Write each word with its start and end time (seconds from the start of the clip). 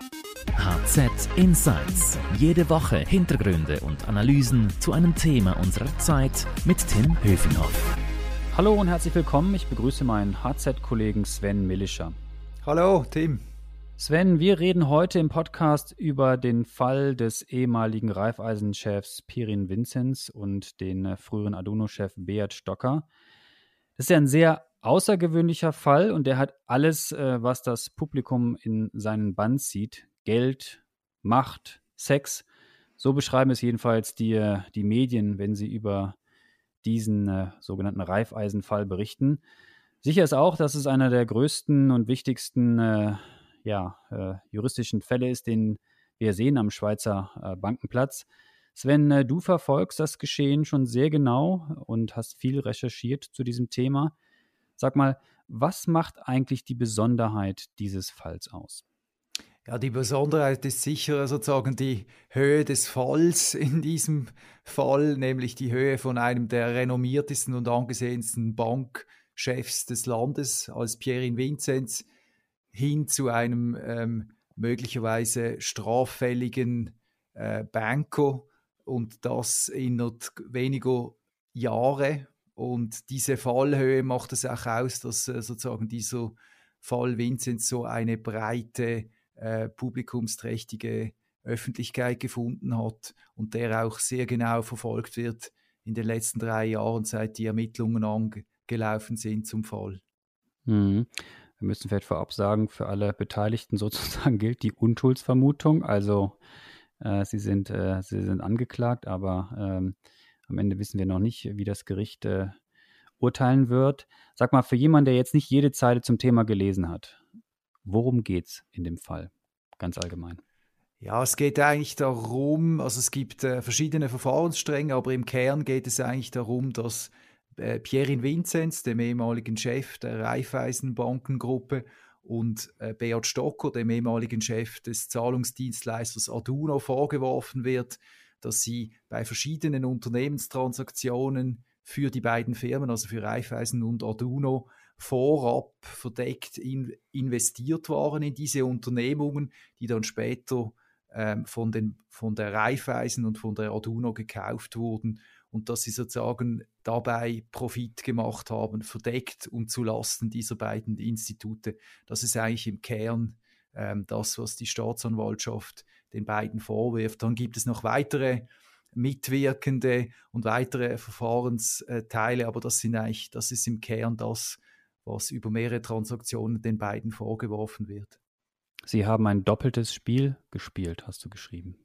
HZ 0.00 1.28
Insights. 1.36 2.18
Jede 2.38 2.70
Woche 2.70 2.98
Hintergründe 2.98 3.80
und 3.80 4.08
Analysen 4.08 4.68
zu 4.80 4.92
einem 4.92 5.14
Thema 5.14 5.58
unserer 5.58 5.98
Zeit 5.98 6.46
mit 6.64 6.78
Tim 6.88 7.16
Höfinghoff. 7.22 7.96
Hallo 8.56 8.72
und 8.74 8.88
herzlich 8.88 9.14
willkommen. 9.14 9.54
Ich 9.54 9.66
begrüße 9.66 10.04
meinen 10.04 10.42
HZ-Kollegen 10.42 11.24
Sven 11.24 11.66
Millischer. 11.66 12.12
Hallo, 12.64 13.04
Tim. 13.10 13.40
Sven, 13.96 14.38
wir 14.38 14.58
reden 14.58 14.88
heute 14.88 15.18
im 15.18 15.28
Podcast 15.28 15.94
über 15.98 16.36
den 16.38 16.64
Fall 16.64 17.14
des 17.14 17.42
ehemaligen 17.42 18.10
Raiffeisen-Chefs 18.10 19.22
Pirin 19.26 19.68
Vinzenz 19.68 20.30
und 20.30 20.80
den 20.80 21.04
äh, 21.04 21.16
früheren 21.16 21.54
Aduno-Chef 21.54 22.14
Beat 22.16 22.54
Stocker. 22.54 23.06
Das 23.96 24.04
ist 24.04 24.10
ja 24.10 24.16
ein 24.16 24.26
sehr 24.26 24.69
außergewöhnlicher 24.80 25.72
Fall 25.72 26.10
und 26.10 26.26
der 26.26 26.38
hat 26.38 26.54
alles, 26.66 27.12
äh, 27.12 27.42
was 27.42 27.62
das 27.62 27.90
Publikum 27.90 28.56
in 28.62 28.90
seinen 28.92 29.34
Bann 29.34 29.58
zieht. 29.58 30.08
Geld, 30.24 30.82
Macht, 31.22 31.82
Sex. 31.96 32.44
So 32.96 33.12
beschreiben 33.12 33.50
es 33.50 33.60
jedenfalls 33.60 34.14
die, 34.14 34.34
äh, 34.34 34.60
die 34.74 34.84
Medien, 34.84 35.38
wenn 35.38 35.54
sie 35.54 35.68
über 35.68 36.14
diesen 36.84 37.28
äh, 37.28 37.50
sogenannten 37.60 38.00
Reifeisenfall 38.00 38.86
berichten. 38.86 39.40
Sicher 40.00 40.24
ist 40.24 40.32
auch, 40.32 40.56
dass 40.56 40.74
es 40.74 40.86
einer 40.86 41.10
der 41.10 41.26
größten 41.26 41.90
und 41.90 42.08
wichtigsten 42.08 42.78
äh, 42.78 43.16
ja, 43.64 43.98
äh, 44.10 44.34
juristischen 44.50 45.02
Fälle 45.02 45.30
ist, 45.30 45.46
den 45.46 45.78
wir 46.18 46.32
sehen 46.32 46.56
am 46.56 46.70
Schweizer 46.70 47.30
äh, 47.42 47.56
Bankenplatz. 47.56 48.26
Sven, 48.74 49.10
äh, 49.10 49.24
du 49.26 49.40
verfolgst 49.40 50.00
das 50.00 50.18
Geschehen 50.18 50.64
schon 50.64 50.86
sehr 50.86 51.10
genau 51.10 51.66
und 51.86 52.16
hast 52.16 52.38
viel 52.38 52.60
recherchiert 52.60 53.24
zu 53.24 53.44
diesem 53.44 53.68
Thema. 53.68 54.16
Sag 54.80 54.96
mal, 54.96 55.18
was 55.46 55.86
macht 55.86 56.26
eigentlich 56.26 56.64
die 56.64 56.74
Besonderheit 56.74 57.66
dieses 57.78 58.08
Falls 58.08 58.50
aus? 58.50 58.86
Ja, 59.66 59.76
die 59.76 59.90
Besonderheit 59.90 60.64
ist 60.64 60.80
sicher 60.80 61.28
sozusagen 61.28 61.76
die 61.76 62.06
Höhe 62.30 62.64
des 62.64 62.88
Falls 62.88 63.52
in 63.52 63.82
diesem 63.82 64.28
Fall, 64.64 65.18
nämlich 65.18 65.54
die 65.54 65.70
Höhe 65.70 65.98
von 65.98 66.16
einem 66.16 66.48
der 66.48 66.74
renommiertesten 66.74 67.52
und 67.52 67.68
angesehensten 67.68 68.56
Bankchefs 68.56 69.84
des 69.84 70.06
Landes 70.06 70.70
als 70.70 70.96
Pierin 70.96 71.36
Vinzenz 71.36 72.06
hin 72.70 73.06
zu 73.06 73.28
einem 73.28 73.76
ähm, 73.84 74.32
möglicherweise 74.56 75.60
straffälligen 75.60 76.98
äh, 77.34 77.64
Banker 77.64 78.44
und 78.84 79.26
das 79.26 79.68
in 79.68 80.00
weniger 80.48 81.14
Jahre. 81.52 82.29
Und 82.60 83.08
diese 83.08 83.38
Fallhöhe 83.38 84.02
macht 84.02 84.34
es 84.34 84.44
auch 84.44 84.66
aus, 84.66 85.00
dass 85.00 85.26
äh, 85.28 85.40
sozusagen 85.40 85.88
dieser 85.88 86.32
Fall 86.78 87.16
Vinzenz 87.16 87.66
so 87.66 87.86
eine 87.86 88.18
breite, 88.18 89.08
äh, 89.36 89.70
publikumsträchtige 89.70 91.14
Öffentlichkeit 91.42 92.20
gefunden 92.20 92.76
hat 92.76 93.14
und 93.34 93.54
der 93.54 93.86
auch 93.86 93.98
sehr 93.98 94.26
genau 94.26 94.60
verfolgt 94.60 95.16
wird 95.16 95.52
in 95.84 95.94
den 95.94 96.04
letzten 96.04 96.38
drei 96.38 96.66
Jahren, 96.66 97.04
seit 97.04 97.38
die 97.38 97.46
Ermittlungen 97.46 98.04
angelaufen 98.04 99.16
sind 99.16 99.46
zum 99.46 99.64
Fall. 99.64 100.02
Mhm. 100.66 101.06
Wir 101.56 101.66
müssen 101.66 101.88
vielleicht 101.88 102.04
vorab 102.04 102.34
sagen, 102.34 102.68
für 102.68 102.88
alle 102.88 103.14
Beteiligten 103.14 103.76
sozusagen 103.78 104.36
gilt 104.36 104.62
die 104.62 104.72
Unschuldsvermutung. 104.72 105.82
Also 105.82 106.36
äh, 106.98 107.24
sie, 107.24 107.38
sind, 107.38 107.70
äh, 107.70 108.02
sie 108.02 108.20
sind 108.20 108.42
angeklagt, 108.42 109.06
aber 109.06 109.56
ähm, 109.58 109.94
am 110.50 110.58
Ende 110.58 110.78
wissen 110.78 110.98
wir 110.98 111.06
noch 111.06 111.18
nicht, 111.18 111.56
wie 111.56 111.64
das 111.64 111.84
Gericht 111.84 112.24
äh, 112.24 112.48
urteilen 113.18 113.68
wird. 113.68 114.06
Sag 114.34 114.52
mal, 114.52 114.62
für 114.62 114.76
jemanden, 114.76 115.06
der 115.06 115.16
jetzt 115.16 115.34
nicht 115.34 115.50
jede 115.50 115.72
Zeile 115.72 116.00
zum 116.00 116.18
Thema 116.18 116.44
gelesen 116.44 116.88
hat, 116.88 117.24
worum 117.84 118.24
geht 118.24 118.46
es 118.46 118.64
in 118.72 118.84
dem 118.84 118.98
Fall? 118.98 119.30
Ganz 119.78 119.98
allgemein. 119.98 120.40
Ja, 120.98 121.22
es 121.22 121.36
geht 121.36 121.58
eigentlich 121.58 121.96
darum, 121.96 122.80
also 122.80 122.98
es 122.98 123.10
gibt 123.10 123.42
äh, 123.42 123.62
verschiedene 123.62 124.10
Verfahrensstränge, 124.10 124.94
aber 124.94 125.14
im 125.14 125.24
Kern 125.24 125.64
geht 125.64 125.86
es 125.86 125.98
eigentlich 125.98 126.30
darum, 126.30 126.74
dass 126.74 127.10
äh, 127.56 127.80
Pierin 127.80 128.22
Vinzenz, 128.22 128.82
dem 128.82 129.00
ehemaligen 129.00 129.56
Chef 129.56 129.96
der 129.98 130.20
Raiffeisenbankengruppe, 130.20 131.84
und 132.22 132.72
äh, 132.78 132.94
Beat 132.94 133.26
Stocker, 133.26 133.70
dem 133.70 133.90
ehemaligen 133.90 134.40
Chef 134.40 134.80
des 134.80 135.08
Zahlungsdienstleisters 135.08 136.28
Aduno, 136.28 136.78
vorgeworfen 136.78 137.64
wird, 137.64 137.98
dass 138.40 138.62
sie 138.62 138.92
bei 139.08 139.24
verschiedenen 139.24 139.84
Unternehmenstransaktionen 139.84 141.64
für 141.82 142.10
die 142.10 142.20
beiden 142.20 142.54
Firmen, 142.54 142.90
also 142.90 143.08
für 143.08 143.22
Raiffeisen 143.22 143.82
und 143.82 144.02
Aduno, 144.02 144.68
vorab 144.96 145.72
verdeckt 145.80 146.58
in, 146.58 146.92
investiert 147.10 147.88
waren 147.88 148.22
in 148.22 148.34
diese 148.34 148.64
Unternehmungen, 148.66 149.52
die 149.80 149.86
dann 149.86 150.04
später 150.04 150.72
ähm, 151.12 151.46
von, 151.46 151.72
den, 151.72 151.98
von 152.08 152.34
der 152.34 152.52
Raiffeisen 152.52 153.24
und 153.24 153.38
von 153.38 153.54
der 153.54 153.72
Aduno 153.72 154.12
gekauft 154.12 154.76
wurden 154.76 155.20
und 155.50 155.68
dass 155.68 155.82
sie 155.82 155.90
sozusagen 155.90 156.62
dabei 156.82 157.44
Profit 157.50 158.02
gemacht 158.02 158.50
haben, 158.50 158.82
verdeckt 158.82 159.46
und 159.48 159.70
zu 159.70 159.84
Lasten 159.84 160.30
dieser 160.30 160.54
beiden 160.54 160.98
Institute. 160.98 161.76
Das 162.06 162.22
ist 162.22 162.36
eigentlich 162.36 162.66
im 162.66 162.82
Kern 162.82 163.36
ähm, 163.74 164.06
das, 164.06 164.38
was 164.38 164.56
die 164.56 164.66
Staatsanwaltschaft 164.66 165.84
den 166.12 166.24
beiden 166.24 166.60
vorwirft. 166.60 167.22
Dann 167.22 167.34
gibt 167.34 167.56
es 167.56 167.66
noch 167.66 167.84
weitere 167.84 168.42
Mitwirkende 168.92 170.08
und 170.32 170.44
weitere 170.44 170.98
Verfahrensteile, 170.98 172.46
aber 172.46 172.60
das 172.60 172.78
sind 172.78 172.96
eigentlich, 172.96 173.30
das 173.30 173.52
ist 173.52 173.66
im 173.66 173.80
Kern 173.80 174.16
das, 174.16 174.58
was 175.04 175.30
über 175.30 175.50
mehrere 175.50 175.80
Transaktionen 175.80 176.60
den 176.60 176.78
beiden 176.78 177.12
vorgeworfen 177.12 177.88
wird. 177.88 178.20
Sie 178.84 179.06
haben 179.06 179.26
ein 179.26 179.44
doppeltes 179.44 179.94
Spiel 179.94 180.36
gespielt, 180.50 181.06
hast 181.06 181.24
du 181.24 181.28
geschrieben. 181.28 181.76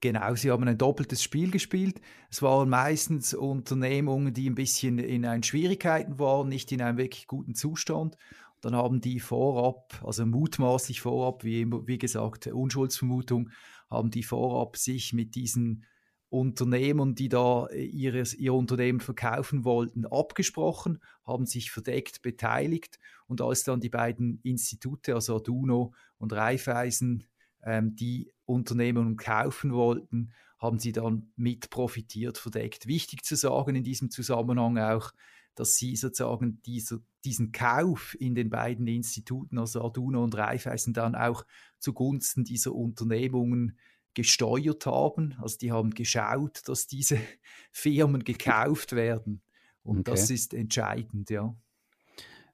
Genau, 0.00 0.34
sie 0.34 0.50
haben 0.50 0.66
ein 0.66 0.78
doppeltes 0.78 1.22
Spiel 1.22 1.50
gespielt. 1.50 2.00
Es 2.30 2.40
waren 2.40 2.70
meistens 2.70 3.34
Unternehmungen, 3.34 4.32
die 4.32 4.48
ein 4.48 4.54
bisschen 4.54 4.98
in 4.98 5.42
Schwierigkeiten 5.42 6.18
waren, 6.18 6.48
nicht 6.48 6.72
in 6.72 6.80
einem 6.80 6.96
wirklich 6.96 7.26
guten 7.26 7.54
Zustand. 7.54 8.16
Dann 8.60 8.74
haben 8.74 9.00
die 9.00 9.20
vorab, 9.20 10.00
also 10.04 10.26
mutmaßlich 10.26 11.00
vorab, 11.00 11.44
wie, 11.44 11.66
wie 11.86 11.98
gesagt, 11.98 12.46
Unschuldsvermutung, 12.46 13.50
haben 13.88 14.10
die 14.10 14.22
vorab 14.22 14.76
sich 14.76 15.12
mit 15.12 15.34
diesen 15.34 15.84
Unternehmern, 16.30 17.16
die 17.16 17.28
da 17.28 17.68
ihres, 17.70 18.34
ihr 18.34 18.54
Unternehmen 18.54 19.00
verkaufen 19.00 19.64
wollten, 19.64 20.06
abgesprochen, 20.06 21.00
haben 21.24 21.44
sich 21.44 21.72
verdeckt 21.72 22.22
beteiligt 22.22 23.00
und 23.26 23.40
als 23.40 23.64
dann 23.64 23.80
die 23.80 23.88
beiden 23.88 24.40
Institute, 24.44 25.12
also 25.12 25.34
Arduino 25.34 25.92
und 26.18 26.32
Raiffeisen, 26.32 27.24
ähm, 27.64 27.96
die 27.96 28.32
Unternehmen 28.44 29.16
kaufen 29.16 29.72
wollten, 29.72 30.32
haben 30.58 30.78
sie 30.78 30.92
dann 30.92 31.32
mit 31.36 31.70
profitiert, 31.70 32.38
verdeckt. 32.38 32.86
Wichtig 32.86 33.24
zu 33.24 33.34
sagen 33.34 33.74
in 33.74 33.82
diesem 33.82 34.10
Zusammenhang 34.10 34.78
auch, 34.78 35.12
dass 35.54 35.76
sie 35.76 35.96
sozusagen 35.96 36.60
diese, 36.64 37.02
diesen 37.24 37.52
Kauf 37.52 38.16
in 38.18 38.34
den 38.34 38.50
beiden 38.50 38.86
Instituten, 38.86 39.58
also 39.58 39.82
Arduino 39.82 40.22
und 40.22 40.36
Raiffeisen, 40.36 40.92
dann 40.92 41.14
auch 41.14 41.44
zugunsten 41.78 42.44
dieser 42.44 42.74
Unternehmungen 42.74 43.78
gesteuert 44.14 44.86
haben. 44.86 45.36
Also 45.40 45.58
die 45.58 45.72
haben 45.72 45.90
geschaut, 45.90 46.62
dass 46.66 46.86
diese 46.86 47.18
Firmen 47.72 48.24
gekauft 48.24 48.92
werden. 48.92 49.42
Und 49.82 50.00
okay. 50.00 50.10
das 50.10 50.30
ist 50.30 50.54
entscheidend, 50.54 51.30
ja. 51.30 51.56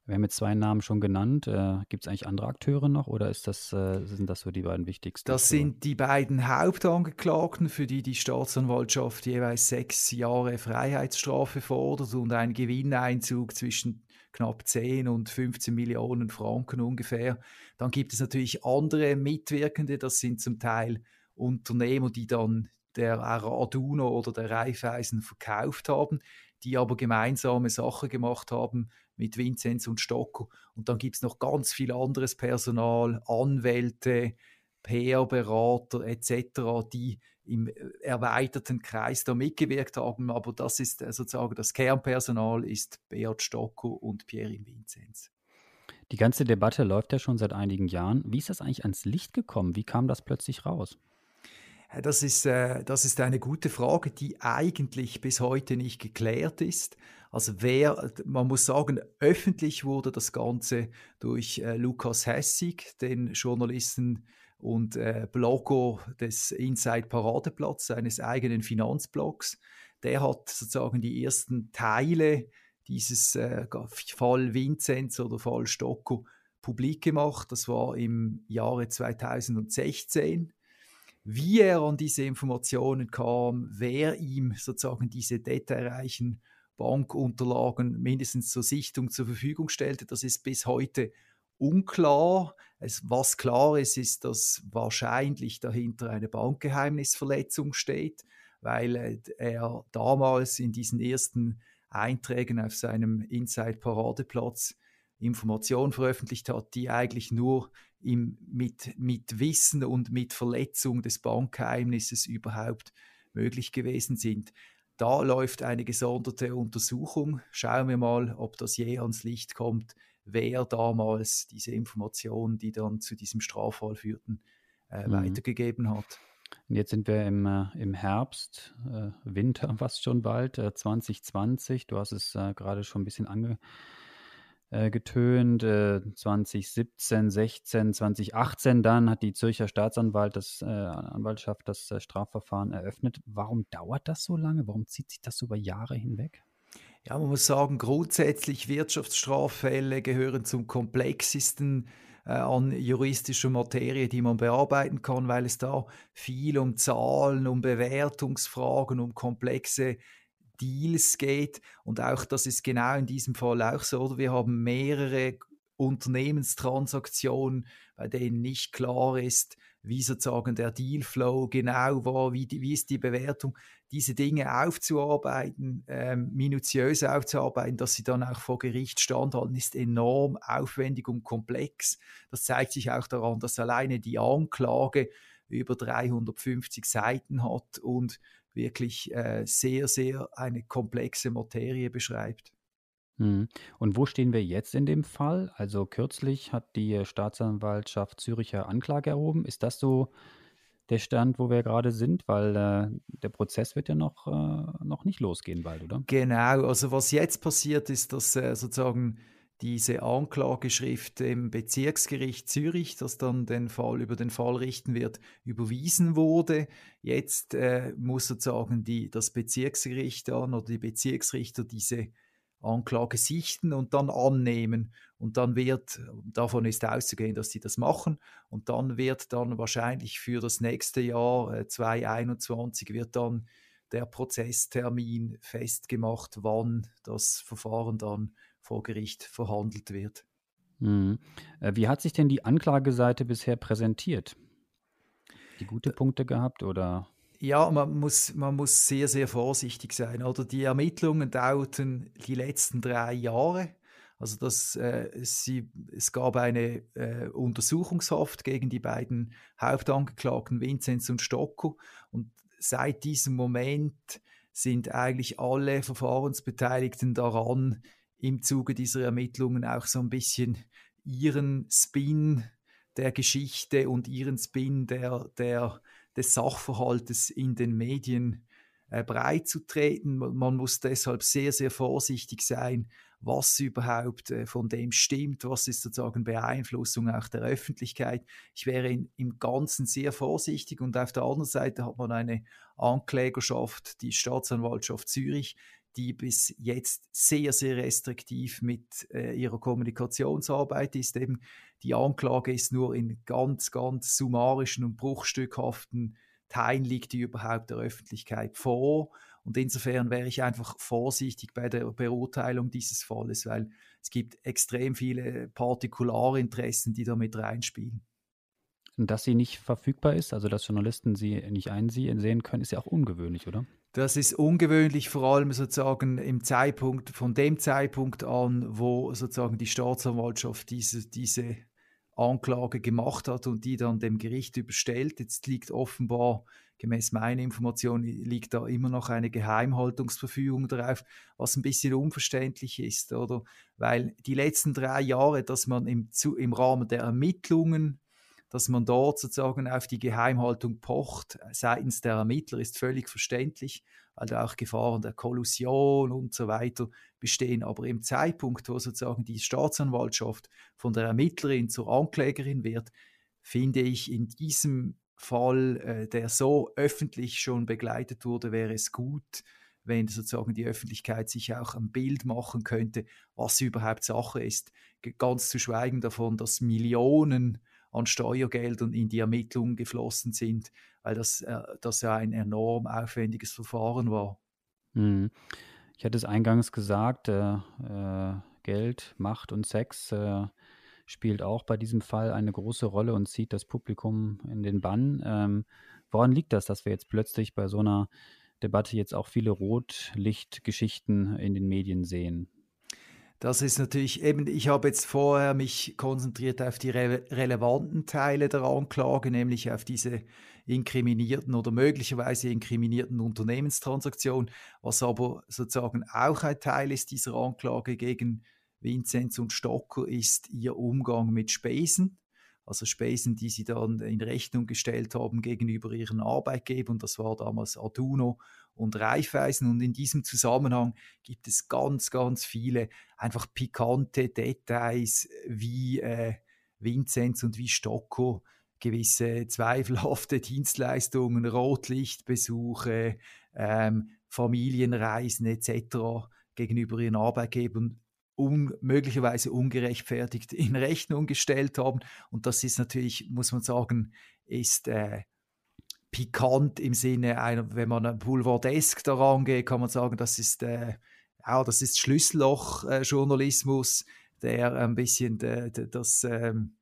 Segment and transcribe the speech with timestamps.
[0.07, 1.49] Wir haben jetzt zwei Namen schon genannt.
[1.49, 4.63] Äh, Gibt es eigentlich andere Akteure noch oder ist das, äh, sind das so die
[4.63, 5.27] beiden wichtigsten?
[5.27, 12.33] Das sind die beiden Hauptangeklagten, für die die Staatsanwaltschaft jeweils sechs Jahre Freiheitsstrafe fordert und
[12.33, 17.41] einen Gewinneinzug zwischen knapp 10 und 15 Millionen Franken ungefähr.
[17.77, 21.03] Dann gibt es natürlich andere Mitwirkende, das sind zum Teil
[21.35, 26.21] Unternehmer, die dann der Arduino oder der Raiffeisen verkauft haben,
[26.63, 30.49] die aber gemeinsame Sachen gemacht haben mit Vinzenz und Stocker.
[30.75, 34.35] Und dann gibt es noch ganz viel anderes Personal, Anwälte,
[34.83, 37.69] PR-Berater etc., die im
[38.03, 40.31] erweiterten Kreis da mitgewirkt haben.
[40.31, 45.31] Aber das ist äh, sozusagen das Kernpersonal ist Beat Stocker und Pierin Vinzenz.
[46.13, 48.23] Die ganze Debatte läuft ja schon seit einigen Jahren.
[48.27, 49.75] Wie ist das eigentlich ans Licht gekommen?
[49.75, 50.99] Wie kam das plötzlich raus?
[52.03, 56.97] Das ist, äh, das ist eine gute Frage, die eigentlich bis heute nicht geklärt ist.
[57.31, 60.91] Also wer, man muss sagen, öffentlich wurde das Ganze
[61.21, 64.27] durch äh, Lukas Hessig, den Journalisten
[64.59, 69.59] und äh, Blogger des Inside Paradeplatz, seines eigenen Finanzblogs.
[70.03, 72.49] Der hat sozusagen die ersten Teile
[72.89, 73.67] dieses äh,
[74.15, 76.27] Fall Vinzenz oder Fall Stocco
[76.63, 77.53] publik gemacht.
[77.53, 80.53] Das war im Jahre 2016.
[81.29, 86.41] Wie er an diese Informationen kam, wer ihm sozusagen diese detailreichen
[86.77, 91.13] Bankunterlagen mindestens zur Sichtung zur Verfügung stellte, das ist bis heute
[91.59, 92.55] unklar.
[92.79, 98.25] Es, was klar ist, ist, dass wahrscheinlich dahinter eine Bankgeheimnisverletzung steht,
[98.61, 104.77] weil äh, er damals in diesen ersten Einträgen auf seinem Inside-Paradeplatz
[105.19, 107.73] Informationen veröffentlicht hat, die eigentlich nur
[108.07, 112.93] im, mit, mit Wissen und mit Verletzung des Bankgeheimnisses überhaupt
[113.33, 114.53] möglich gewesen sind.
[114.97, 117.41] Da läuft eine gesonderte Untersuchung.
[117.51, 119.95] Schauen wir mal, ob das je ans Licht kommt,
[120.25, 124.41] wer damals diese Informationen, die dann zu diesem Straffall führten,
[124.91, 125.13] äh, mhm.
[125.13, 126.21] weitergegeben hat.
[126.69, 131.89] Und jetzt sind wir im, äh, im Herbst, äh, Winter fast schon bald, äh, 2020.
[131.89, 133.59] Du hast es äh, gerade schon ein bisschen ange,
[134.77, 135.63] äh, getönt.
[135.63, 142.73] Äh, 2017, 16, 2018 dann hat die Zürcher Staatsanwalt das, äh, Anwaltschaft das äh, Strafverfahren
[142.73, 143.21] eröffnet.
[143.25, 144.67] Warum dauert das so lange?
[144.67, 146.43] Warum zieht sich das über Jahre hinweg?
[147.07, 151.89] Ja, man muss sagen, grundsätzlich Wirtschaftsstraffälle gehören zum komplexesten
[152.27, 157.61] äh, an juristischer Materie, die man bearbeiten kann, weil es da viel um Zahlen, um
[157.61, 159.99] Bewertungsfragen, um komplexe
[160.57, 161.61] Deals geht.
[161.85, 164.01] Und auch das ist genau in diesem Fall auch so.
[164.01, 164.19] Oder?
[164.19, 165.39] Wir haben mehrere
[165.77, 167.67] Unternehmenstransaktionen,
[167.97, 172.91] bei denen nicht klar ist, wie sozusagen der Dealflow genau war, wie, die, wie ist
[172.91, 173.57] die Bewertung,
[173.93, 180.39] diese Dinge aufzuarbeiten, ähm, minutiös aufzuarbeiten, dass sie dann auch vor Gericht standhalten, ist enorm
[180.39, 181.99] aufwendig und komplex.
[182.31, 185.09] Das zeigt sich auch daran, dass alleine die Anklage
[185.49, 188.19] über 350 Seiten hat und
[188.57, 192.53] wirklich äh, sehr, sehr eine komplexe Materie beschreibt.
[193.19, 193.49] Mhm.
[193.79, 195.53] Und wo stehen wir jetzt in dem Fall?
[195.57, 199.45] Also kürzlich hat die Staatsanwaltschaft Züricher Anklage erhoben.
[199.45, 200.13] Ist das so
[200.91, 202.29] der Stand, wo wir gerade sind?
[202.29, 206.03] Weil äh, der Prozess wird ja noch, äh, noch nicht losgehen bald, oder?
[206.07, 209.19] Genau, also was jetzt passiert ist, dass äh, sozusagen
[209.63, 216.15] diese Anklageschrift im Bezirksgericht Zürich, das dann den Fall über den Fall richten wird, überwiesen
[216.15, 216.69] wurde.
[217.01, 222.09] Jetzt äh, muss sozusagen die, das Bezirksgericht dann oder die Bezirksrichter diese
[222.61, 224.93] Anklage sichten und dann annehmen.
[225.19, 228.19] Und dann wird, davon ist auszugehen, dass sie das machen,
[228.51, 233.49] und dann wird dann wahrscheinlich für das nächste Jahr äh, 2021 wird dann
[233.93, 238.35] der Prozesstermin festgemacht, wann das Verfahren dann
[238.67, 240.25] vor Gericht verhandelt wird.
[240.79, 241.19] Mhm.
[241.61, 244.37] Wie hat sich denn die Anklageseite bisher präsentiert?
[245.61, 247.09] Die gute Punkte gehabt oder?
[247.39, 250.23] Ja, man muss, man muss sehr, sehr vorsichtig sein.
[250.23, 253.75] Oder die Ermittlungen dauerten die letzten drei Jahre.
[254.19, 261.21] Also das, äh, sie, es gab eine äh, Untersuchungshaft gegen die beiden Hauptangeklagten Vinzenz und
[261.21, 261.79] Stocco.
[262.11, 264.21] Und seit diesem Moment
[264.53, 267.83] sind eigentlich alle Verfahrensbeteiligten daran,
[268.19, 270.59] im Zuge dieser Ermittlungen auch so ein bisschen
[271.05, 272.45] ihren Spin
[272.97, 275.81] der Geschichte und ihren Spin der, der,
[276.17, 278.47] des Sachverhaltes in den Medien
[278.91, 280.17] äh, breit zu treten.
[280.17, 282.89] Man muss deshalb sehr, sehr vorsichtig sein,
[283.21, 288.25] was überhaupt äh, von dem stimmt, was ist sozusagen Beeinflussung auch der Öffentlichkeit.
[288.55, 292.45] Ich wäre in, im Ganzen sehr vorsichtig und auf der anderen Seite hat man eine
[292.77, 295.57] Anklägerschaft, die Staatsanwaltschaft Zürich,
[295.97, 301.17] die bis jetzt sehr, sehr restriktiv mit äh, ihrer Kommunikationsarbeit ist.
[301.17, 301.41] Eben
[301.83, 306.17] die Anklage ist nur in ganz, ganz summarischen und bruchstückhaften
[306.49, 309.11] Teilen liegt die überhaupt der Öffentlichkeit vor.
[309.45, 313.71] Und insofern wäre ich einfach vorsichtig bei der Beurteilung dieses Falles, weil
[314.03, 318.03] es gibt extrem viele Partikularinteressen, die damit reinspielen.
[318.97, 322.87] Dass sie nicht verfügbar ist, also dass Journalisten sie nicht einsehen können, ist ja auch
[322.87, 323.67] ungewöhnlich, oder?
[323.97, 329.65] Das ist ungewöhnlich, vor allem sozusagen im Zeitpunkt, von dem Zeitpunkt an, wo sozusagen die
[329.65, 331.57] Staatsanwaltschaft diese, diese
[332.15, 335.19] Anklage gemacht hat und die dann dem Gericht überstellt.
[335.19, 336.45] Jetzt liegt offenbar,
[336.77, 341.03] gemäß meiner Information, liegt da immer noch eine Geheimhaltungsverfügung drauf,
[341.39, 343.45] was ein bisschen unverständlich ist, oder?
[343.79, 347.99] Weil die letzten drei Jahre, dass man im, im Rahmen der Ermittlungen
[348.49, 353.83] dass man dort sozusagen auf die Geheimhaltung pocht seitens der Ermittler ist völlig verständlich,
[354.15, 356.89] weil da auch Gefahren der Kollusion und so weiter
[357.19, 357.63] bestehen.
[357.63, 362.91] Aber im Zeitpunkt, wo sozusagen die Staatsanwaltschaft von der Ermittlerin zur Anklägerin wird,
[363.43, 369.45] finde ich in diesem Fall, äh, der so öffentlich schon begleitet wurde, wäre es gut,
[369.85, 374.73] wenn sozusagen die Öffentlichkeit sich auch ein Bild machen könnte, was überhaupt Sache ist.
[375.19, 377.59] Ganz zu schweigen davon, dass Millionen
[377.91, 383.53] an Steuergeldern in die Ermittlungen geflossen sind, weil das, äh, das ja ein enorm aufwendiges
[383.53, 384.39] Verfahren war.
[384.95, 385.31] Hm.
[385.99, 390.47] Ich hatte es eingangs gesagt, äh, äh, Geld, Macht und Sex äh,
[391.07, 395.23] spielt auch bei diesem Fall eine große Rolle und zieht das Publikum in den Bann.
[395.25, 395.65] Ähm,
[396.11, 398.09] woran liegt das, dass wir jetzt plötzlich bei so einer
[398.63, 402.51] Debatte jetzt auch viele Rotlichtgeschichten in den Medien sehen?
[403.39, 408.49] Das ist natürlich eben, ich habe jetzt vorher mich konzentriert auf die re relevanten Teile
[408.49, 410.23] der Anklage, nämlich auf diese
[410.65, 414.51] inkriminierten oder möglicherweise inkriminierten Unternehmenstransaktionen,
[414.81, 418.43] was aber sozusagen auch ein Teil ist dieser Anklage gegen
[418.81, 422.19] Vinzenz und Stocker, ist ihr Umgang mit Spesen
[422.67, 426.99] also Spesen, die sie dann in Rechnung gestellt haben gegenüber ihren Arbeitgebern.
[426.99, 428.39] Das war damals Arduino
[428.75, 429.71] und Raiffeisen.
[429.71, 436.35] Und in diesem Zusammenhang gibt es ganz, ganz viele einfach pikante Details, wie äh,
[436.81, 438.43] Vinzenz und wie Stocco
[438.81, 443.19] gewisse zweifelhafte Dienstleistungen, Rotlichtbesuche,
[443.55, 446.29] ähm, Familienreisen etc.
[446.57, 448.01] gegenüber ihren Arbeitgebern
[448.37, 452.01] un möglicherweise ungerechtfertigt in Rechnung gestellt haben.
[452.31, 454.13] Und das ist natürlich, muss man sagen,
[454.47, 455.23] ist äh,
[456.11, 460.63] pikant im Sinne einer, wenn man ein Boulevardesk daran geht, kann man sagen, das ist,
[460.63, 460.95] äh,
[461.47, 464.07] ja, das ist Schlüsselloch-Journalismus,
[464.43, 466.76] der ein bisschen de, das, ähm,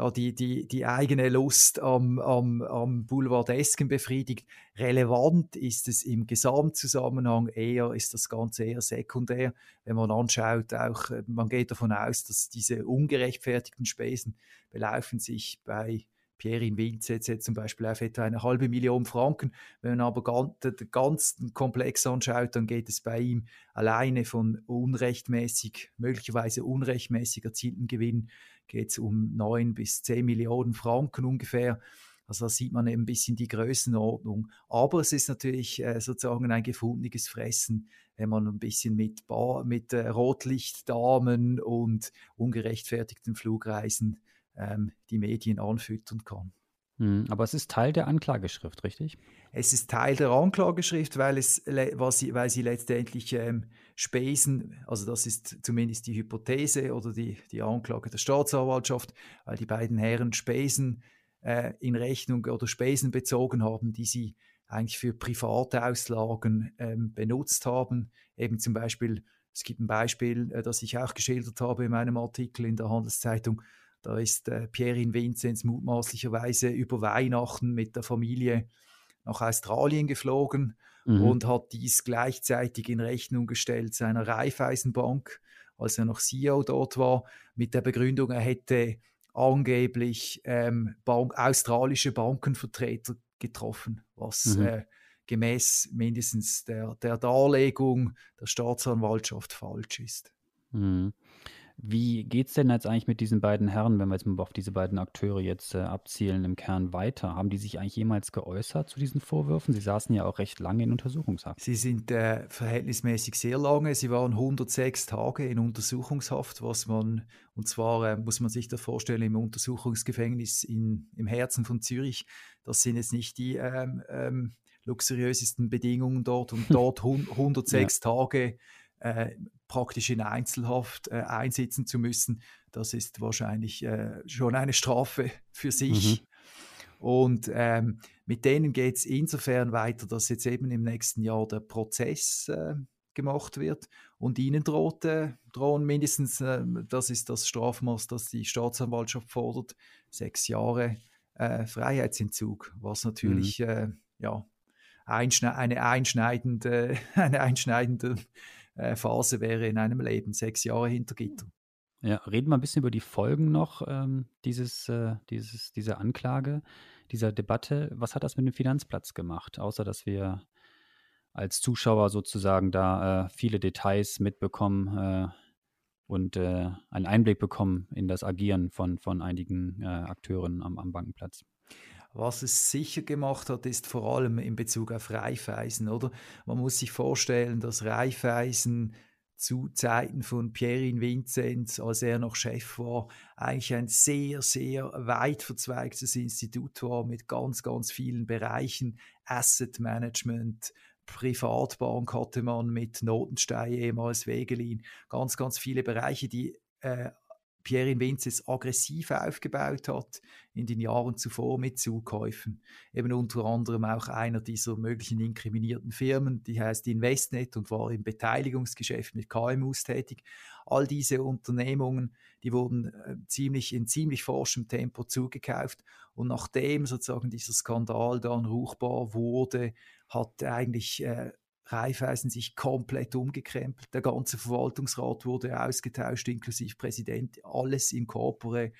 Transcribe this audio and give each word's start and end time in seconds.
da 0.00 0.10
die, 0.10 0.34
die, 0.34 0.66
die 0.66 0.86
eigene 0.86 1.28
Lust 1.28 1.78
am, 1.78 2.18
am, 2.20 2.62
am 2.62 3.04
Boulevardesken 3.04 3.86
befriedigt. 3.86 4.46
Relevant 4.78 5.56
ist 5.56 5.88
es 5.88 6.04
im 6.04 6.26
Gesamtzusammenhang 6.26 7.48
eher, 7.48 7.92
ist 7.92 8.14
das 8.14 8.30
Ganze 8.30 8.64
eher 8.64 8.80
sekundär. 8.80 9.52
Wenn 9.84 9.96
man 9.96 10.10
anschaut, 10.10 10.72
auch, 10.72 11.10
äh, 11.10 11.22
man 11.26 11.50
geht 11.50 11.70
davon 11.70 11.92
aus, 11.92 12.24
dass 12.24 12.48
diese 12.48 12.86
ungerechtfertigten 12.86 13.84
Spesen 13.84 14.36
belaufen 14.70 15.18
sich 15.18 15.60
bei 15.66 16.06
Pierre 16.40 16.64
in 16.64 16.78
Vinzenz 16.78 17.26
jetzt 17.26 17.44
zum 17.44 17.54
Beispiel 17.54 17.86
auf 17.86 18.00
etwa 18.00 18.24
eine 18.24 18.42
halbe 18.42 18.68
Million 18.68 19.04
Franken. 19.04 19.52
Wenn 19.82 19.98
man 19.98 20.00
aber 20.00 20.56
den 20.64 20.90
ganzen 20.90 21.52
Komplex 21.52 22.06
anschaut, 22.06 22.56
dann 22.56 22.66
geht 22.66 22.88
es 22.88 23.00
bei 23.00 23.20
ihm 23.20 23.44
alleine 23.74 24.24
von 24.24 24.62
unrechtmäßig, 24.66 25.90
möglicherweise 25.98 26.64
unrechtmäßig 26.64 27.44
erzielten 27.44 27.86
Gewinn 27.86 28.30
geht 28.66 28.90
es 28.90 28.98
um 28.98 29.36
9 29.36 29.74
bis 29.74 30.02
10 30.02 30.24
Millionen 30.24 30.74
Franken 30.74 31.24
ungefähr. 31.24 31.80
Also 32.26 32.44
da 32.44 32.48
sieht 32.48 32.72
man 32.72 32.86
eben 32.86 33.02
ein 33.02 33.06
bisschen 33.06 33.36
die 33.36 33.48
Größenordnung. 33.48 34.48
Aber 34.68 35.00
es 35.00 35.12
ist 35.12 35.28
natürlich 35.28 35.82
äh, 35.82 36.00
sozusagen 36.00 36.50
ein 36.50 36.62
gefundenes 36.62 37.26
Fressen, 37.26 37.90
wenn 38.16 38.28
man 38.28 38.46
ein 38.46 38.60
bisschen 38.60 38.94
mit, 38.94 39.24
mit 39.64 39.92
äh, 39.92 40.08
Rotlichtdamen 40.08 41.60
und 41.60 42.12
ungerechtfertigten 42.36 43.34
Flugreisen 43.34 44.20
ähm, 44.60 44.92
die 45.10 45.18
Medien 45.18 45.58
anfüttern 45.58 46.24
kann. 46.24 46.52
Hm, 46.98 47.24
aber 47.30 47.44
es 47.44 47.54
ist 47.54 47.70
Teil 47.70 47.92
der 47.94 48.06
Anklageschrift, 48.06 48.84
richtig? 48.84 49.16
Es 49.52 49.72
ist 49.72 49.90
Teil 49.90 50.16
der 50.16 50.30
Anklageschrift, 50.30 51.16
weil, 51.16 51.38
es, 51.38 51.62
weil, 51.66 52.12
sie, 52.12 52.34
weil 52.34 52.50
sie 52.50 52.62
letztendlich 52.62 53.32
ähm, 53.32 53.64
Spesen, 53.96 54.76
also 54.86 55.06
das 55.06 55.26
ist 55.26 55.58
zumindest 55.62 56.06
die 56.06 56.14
Hypothese 56.14 56.94
oder 56.94 57.12
die, 57.12 57.38
die 57.50 57.62
Anklage 57.62 58.10
der 58.10 58.18
Staatsanwaltschaft, 58.18 59.14
weil 59.46 59.56
die 59.56 59.66
beiden 59.66 59.96
Herren 59.96 60.34
Spesen 60.34 61.02
äh, 61.40 61.72
in 61.80 61.96
Rechnung 61.96 62.44
oder 62.44 62.66
Spesen 62.66 63.10
bezogen 63.10 63.62
haben, 63.62 63.92
die 63.92 64.04
sie 64.04 64.36
eigentlich 64.66 64.98
für 64.98 65.14
private 65.14 65.84
Auslagen 65.84 66.72
ähm, 66.78 67.12
benutzt 67.14 67.66
haben. 67.66 68.10
Eben 68.36 68.58
zum 68.58 68.74
Beispiel, 68.74 69.24
es 69.52 69.64
gibt 69.64 69.80
ein 69.80 69.86
Beispiel, 69.86 70.52
äh, 70.52 70.62
das 70.62 70.82
ich 70.82 70.98
auch 70.98 71.14
geschildert 71.14 71.60
habe 71.60 71.86
in 71.86 71.90
meinem 71.90 72.16
Artikel 72.18 72.66
in 72.66 72.76
der 72.76 72.90
Handelszeitung, 72.90 73.62
da 74.02 74.18
ist 74.18 74.48
äh, 74.48 74.66
Pierin 74.68 75.14
Vinzenz 75.14 75.64
mutmaßlicherweise 75.64 76.68
über 76.68 77.00
Weihnachten 77.00 77.72
mit 77.72 77.96
der 77.96 78.02
Familie 78.02 78.68
nach 79.24 79.40
Australien 79.42 80.06
geflogen 80.06 80.76
mhm. 81.04 81.22
und 81.22 81.46
hat 81.46 81.72
dies 81.72 82.04
gleichzeitig 82.04 82.88
in 82.88 83.00
Rechnung 83.00 83.46
gestellt 83.46 83.94
seiner 83.94 84.26
Raiffeisenbank, 84.26 85.40
als 85.76 85.98
er 85.98 86.04
noch 86.04 86.20
CEO 86.20 86.62
dort 86.62 86.96
war, 86.96 87.24
mit 87.54 87.74
der 87.74 87.80
Begründung, 87.80 88.30
er 88.30 88.40
hätte 88.40 88.98
angeblich 89.34 90.40
ähm, 90.44 90.96
Bank, 91.04 91.38
australische 91.38 92.12
Bankenvertreter 92.12 93.16
getroffen, 93.38 94.02
was 94.16 94.56
mhm. 94.56 94.66
äh, 94.66 94.84
gemäß 95.26 95.90
mindestens 95.92 96.64
der, 96.64 96.96
der 96.96 97.16
Darlegung 97.16 98.14
der 98.40 98.46
Staatsanwaltschaft 98.46 99.52
falsch 99.52 100.00
ist. 100.00 100.32
Mhm. 100.72 101.12
Wie 101.82 102.24
geht 102.24 102.48
es 102.48 102.54
denn 102.54 102.68
jetzt 102.68 102.86
eigentlich 102.86 103.06
mit 103.06 103.20
diesen 103.20 103.40
beiden 103.40 103.66
Herren, 103.66 103.98
wenn 103.98 104.08
wir 104.08 104.14
jetzt 104.14 104.26
mal 104.26 104.40
auf 104.42 104.52
diese 104.52 104.72
beiden 104.72 104.98
Akteure 104.98 105.40
jetzt 105.40 105.74
äh, 105.74 105.78
abzielen, 105.78 106.44
im 106.44 106.54
Kern 106.54 106.92
weiter? 106.92 107.34
Haben 107.34 107.48
die 107.48 107.56
sich 107.56 107.78
eigentlich 107.78 107.96
jemals 107.96 108.32
geäußert 108.32 108.90
zu 108.90 108.98
diesen 108.98 109.20
Vorwürfen? 109.20 109.72
Sie 109.72 109.80
saßen 109.80 110.14
ja 110.14 110.24
auch 110.24 110.38
recht 110.38 110.60
lange 110.60 110.82
in 110.82 110.92
Untersuchungshaft. 110.92 111.60
Sie 111.60 111.76
sind 111.76 112.10
äh, 112.10 112.46
verhältnismäßig 112.48 113.34
sehr 113.34 113.56
lange. 113.56 113.94
Sie 113.94 114.10
waren 114.10 114.32
106 114.32 115.06
Tage 115.06 115.46
in 115.46 115.58
Untersuchungshaft, 115.58 116.60
was 116.60 116.86
man, 116.86 117.26
und 117.54 117.66
zwar 117.66 118.10
äh, 118.10 118.16
muss 118.16 118.40
man 118.40 118.50
sich 118.50 118.68
das 118.68 118.80
vorstellen, 118.80 119.22
im 119.22 119.36
Untersuchungsgefängnis 119.36 120.64
in, 120.64 121.08
im 121.16 121.26
Herzen 121.26 121.64
von 121.64 121.80
Zürich. 121.80 122.26
Das 122.64 122.82
sind 122.82 122.96
jetzt 122.96 123.12
nicht 123.14 123.38
die 123.38 123.56
ähm, 123.56 124.02
ähm, 124.10 124.54
luxuriösesten 124.84 125.70
Bedingungen 125.70 126.24
dort 126.24 126.52
und 126.52 126.66
dort 126.68 127.00
106 127.00 128.00
ja. 128.04 128.10
Tage 128.10 128.58
äh, 128.98 129.30
praktisch 129.70 130.10
in 130.10 130.20
Einzelhaft 130.20 131.08
äh, 131.08 131.20
einsitzen 131.20 131.86
zu 131.86 132.00
müssen, 132.00 132.42
das 132.72 132.92
ist 132.92 133.20
wahrscheinlich 133.20 133.84
äh, 133.84 134.20
schon 134.26 134.56
eine 134.56 134.72
Strafe 134.72 135.30
für 135.52 135.70
sich. 135.70 136.20
Mhm. 136.20 136.26
Und 136.98 137.50
ähm, 137.54 138.00
mit 138.26 138.44
denen 138.44 138.72
geht 138.72 138.96
es 138.96 139.06
insofern 139.06 139.70
weiter, 139.70 140.08
dass 140.08 140.28
jetzt 140.28 140.44
eben 140.44 140.72
im 140.72 140.82
nächsten 140.82 141.22
Jahr 141.22 141.46
der 141.46 141.60
Prozess 141.60 142.48
äh, 142.48 142.74
gemacht 143.14 143.58
wird 143.58 143.88
und 144.18 144.40
ihnen 144.40 144.64
droht, 144.64 145.04
äh, 145.04 145.34
drohen 145.52 145.86
mindestens, 145.86 146.40
äh, 146.40 146.64
das 146.88 147.08
ist 147.08 147.30
das 147.30 147.46
Strafmaß, 147.46 148.08
das 148.08 148.28
die 148.28 148.44
Staatsanwaltschaft 148.44 149.30
fordert, 149.30 149.76
sechs 150.10 150.48
Jahre 150.48 150.96
äh, 151.34 151.64
Freiheitsentzug, 151.64 152.74
was 152.80 153.04
natürlich 153.04 153.60
mhm. 153.60 154.00
ja, 154.18 154.44
einschne 155.06 155.54
eine 155.54 155.84
einschneidende, 155.84 156.98
eine 157.14 157.40
einschneidende 157.40 158.16
äh, 158.16 158.59
Phase 158.96 159.40
wäre 159.40 159.66
in 159.66 159.78
einem 159.78 160.00
Leben, 160.00 160.32
sechs 160.32 160.64
Jahre 160.64 160.88
hinter 160.88 161.14
Gitter. 161.14 161.46
Ja, 162.02 162.16
reden 162.16 162.48
wir 162.48 162.56
ein 162.56 162.60
bisschen 162.60 162.80
über 162.80 162.90
die 162.90 163.00
Folgen 163.00 163.50
noch 163.50 163.82
ähm, 163.86 164.26
dieses, 164.44 164.88
äh, 164.88 165.16
dieses, 165.28 165.72
dieser 165.72 165.98
Anklage, 165.98 166.62
dieser 167.10 167.30
Debatte. 167.30 167.90
Was 167.94 168.14
hat 168.14 168.24
das 168.24 168.36
mit 168.36 168.46
dem 168.46 168.54
Finanzplatz 168.54 169.12
gemacht, 169.12 169.58
außer 169.58 169.84
dass 169.84 170.06
wir 170.06 170.42
als 171.32 171.60
Zuschauer 171.60 172.08
sozusagen 172.08 172.70
da 172.70 173.26
äh, 173.26 173.28
viele 173.30 173.60
Details 173.60 174.18
mitbekommen 174.18 174.96
äh, 174.96 175.28
und 176.06 176.36
äh, 176.36 176.70
einen 176.90 177.06
Einblick 177.06 177.38
bekommen 177.38 177.86
in 177.94 178.08
das 178.08 178.24
Agieren 178.24 178.70
von, 178.70 178.98
von 178.98 179.20
einigen 179.20 179.82
äh, 179.82 179.86
Akteuren 179.86 180.62
am, 180.62 180.78
am 180.78 180.92
Bankenplatz? 180.92 181.44
Was 182.12 182.42
es 182.42 182.70
sicher 182.70 183.02
gemacht 183.02 183.50
hat, 183.50 183.66
ist 183.66 183.86
vor 183.86 184.16
allem 184.16 184.38
in 184.38 184.56
Bezug 184.56 184.90
auf 184.90 185.10
Reifeisen, 185.10 185.88
oder? 185.88 186.10
Man 186.44 186.58
muss 186.58 186.78
sich 186.78 186.90
vorstellen, 186.90 187.60
dass 187.60 187.84
Reifeisen 187.84 188.94
zu 189.36 189.68
Zeiten 189.68 190.22
von 190.22 190.52
Pierin 190.52 191.00
Vinzenz, 191.00 191.80
als 191.80 192.02
er 192.02 192.18
noch 192.18 192.36
Chef 192.36 192.78
war, 192.78 193.08
eigentlich 193.36 193.74
ein 193.74 193.88
sehr, 193.88 194.42
sehr 194.42 194.92
weit 194.94 195.42
verzweigtes 195.42 196.14
Institut 196.14 196.82
war 196.82 197.06
mit 197.06 197.26
ganz, 197.26 197.62
ganz 197.62 197.90
vielen 197.90 198.26
Bereichen, 198.26 198.98
Asset 199.24 199.80
Management, 199.80 200.72
Privatbank 201.06 202.12
hatte 202.12 202.42
man 202.42 202.68
mit 202.68 203.02
Notenstein, 203.02 203.72
ehemals 203.72 204.26
Wegelin, 204.26 204.82
ganz, 205.08 205.36
ganz 205.36 205.58
viele 205.58 205.82
Bereiche, 205.82 206.28
die 206.28 206.58
äh, 206.80 207.10
Pierre 207.62 207.98
Vinces 207.98 208.46
aggressiv 208.48 209.10
aufgebaut 209.10 209.88
hat 209.88 210.20
in 210.54 210.66
den 210.66 210.80
Jahren 210.80 211.16
zuvor 211.16 211.58
mit 211.58 211.78
Zukäufen. 211.78 212.62
Eben 212.92 213.12
unter 213.12 213.44
anderem 213.44 213.84
auch 213.84 214.08
einer 214.08 214.40
dieser 214.40 214.76
möglichen 214.76 215.20
inkriminierten 215.20 215.92
Firmen, 215.92 216.42
die 216.42 216.60
heißt 216.60 216.86
Investnet 216.88 217.56
und 217.56 217.70
war 217.70 217.90
im 217.90 218.02
Beteiligungsgeschäft 218.02 219.14
mit 219.14 219.28
KMUs 219.28 219.84
tätig. 219.84 220.22
All 220.66 220.86
diese 220.86 221.22
Unternehmungen, 221.22 222.14
die 222.42 222.52
wurden 222.52 222.86
äh, 222.86 223.16
ziemlich 223.26 223.74
in 223.74 223.86
ziemlich 223.86 224.22
forschem 224.22 224.68
Tempo 224.68 225.04
zugekauft 225.04 225.84
und 226.14 226.28
nachdem 226.28 226.86
sozusagen 226.86 227.30
dieser 227.30 227.52
Skandal 227.52 228.20
dann 228.20 228.44
ruchbar 228.44 229.14
wurde, 229.14 229.72
hat 230.08 230.42
eigentlich 230.42 231.02
äh, 231.02 231.32
Raiffeisen 231.72 232.30
sich 232.30 232.56
komplett 232.56 233.14
umgekrempelt. 233.14 233.92
Der 233.92 234.02
ganze 234.02 234.38
Verwaltungsrat 234.38 235.26
wurde 235.26 235.60
ausgetauscht, 235.60 236.28
inklusive 236.28 236.76
Präsident, 236.76 237.44
alles 237.44 237.92
in 237.92 238.06
Corpore. 238.06 238.72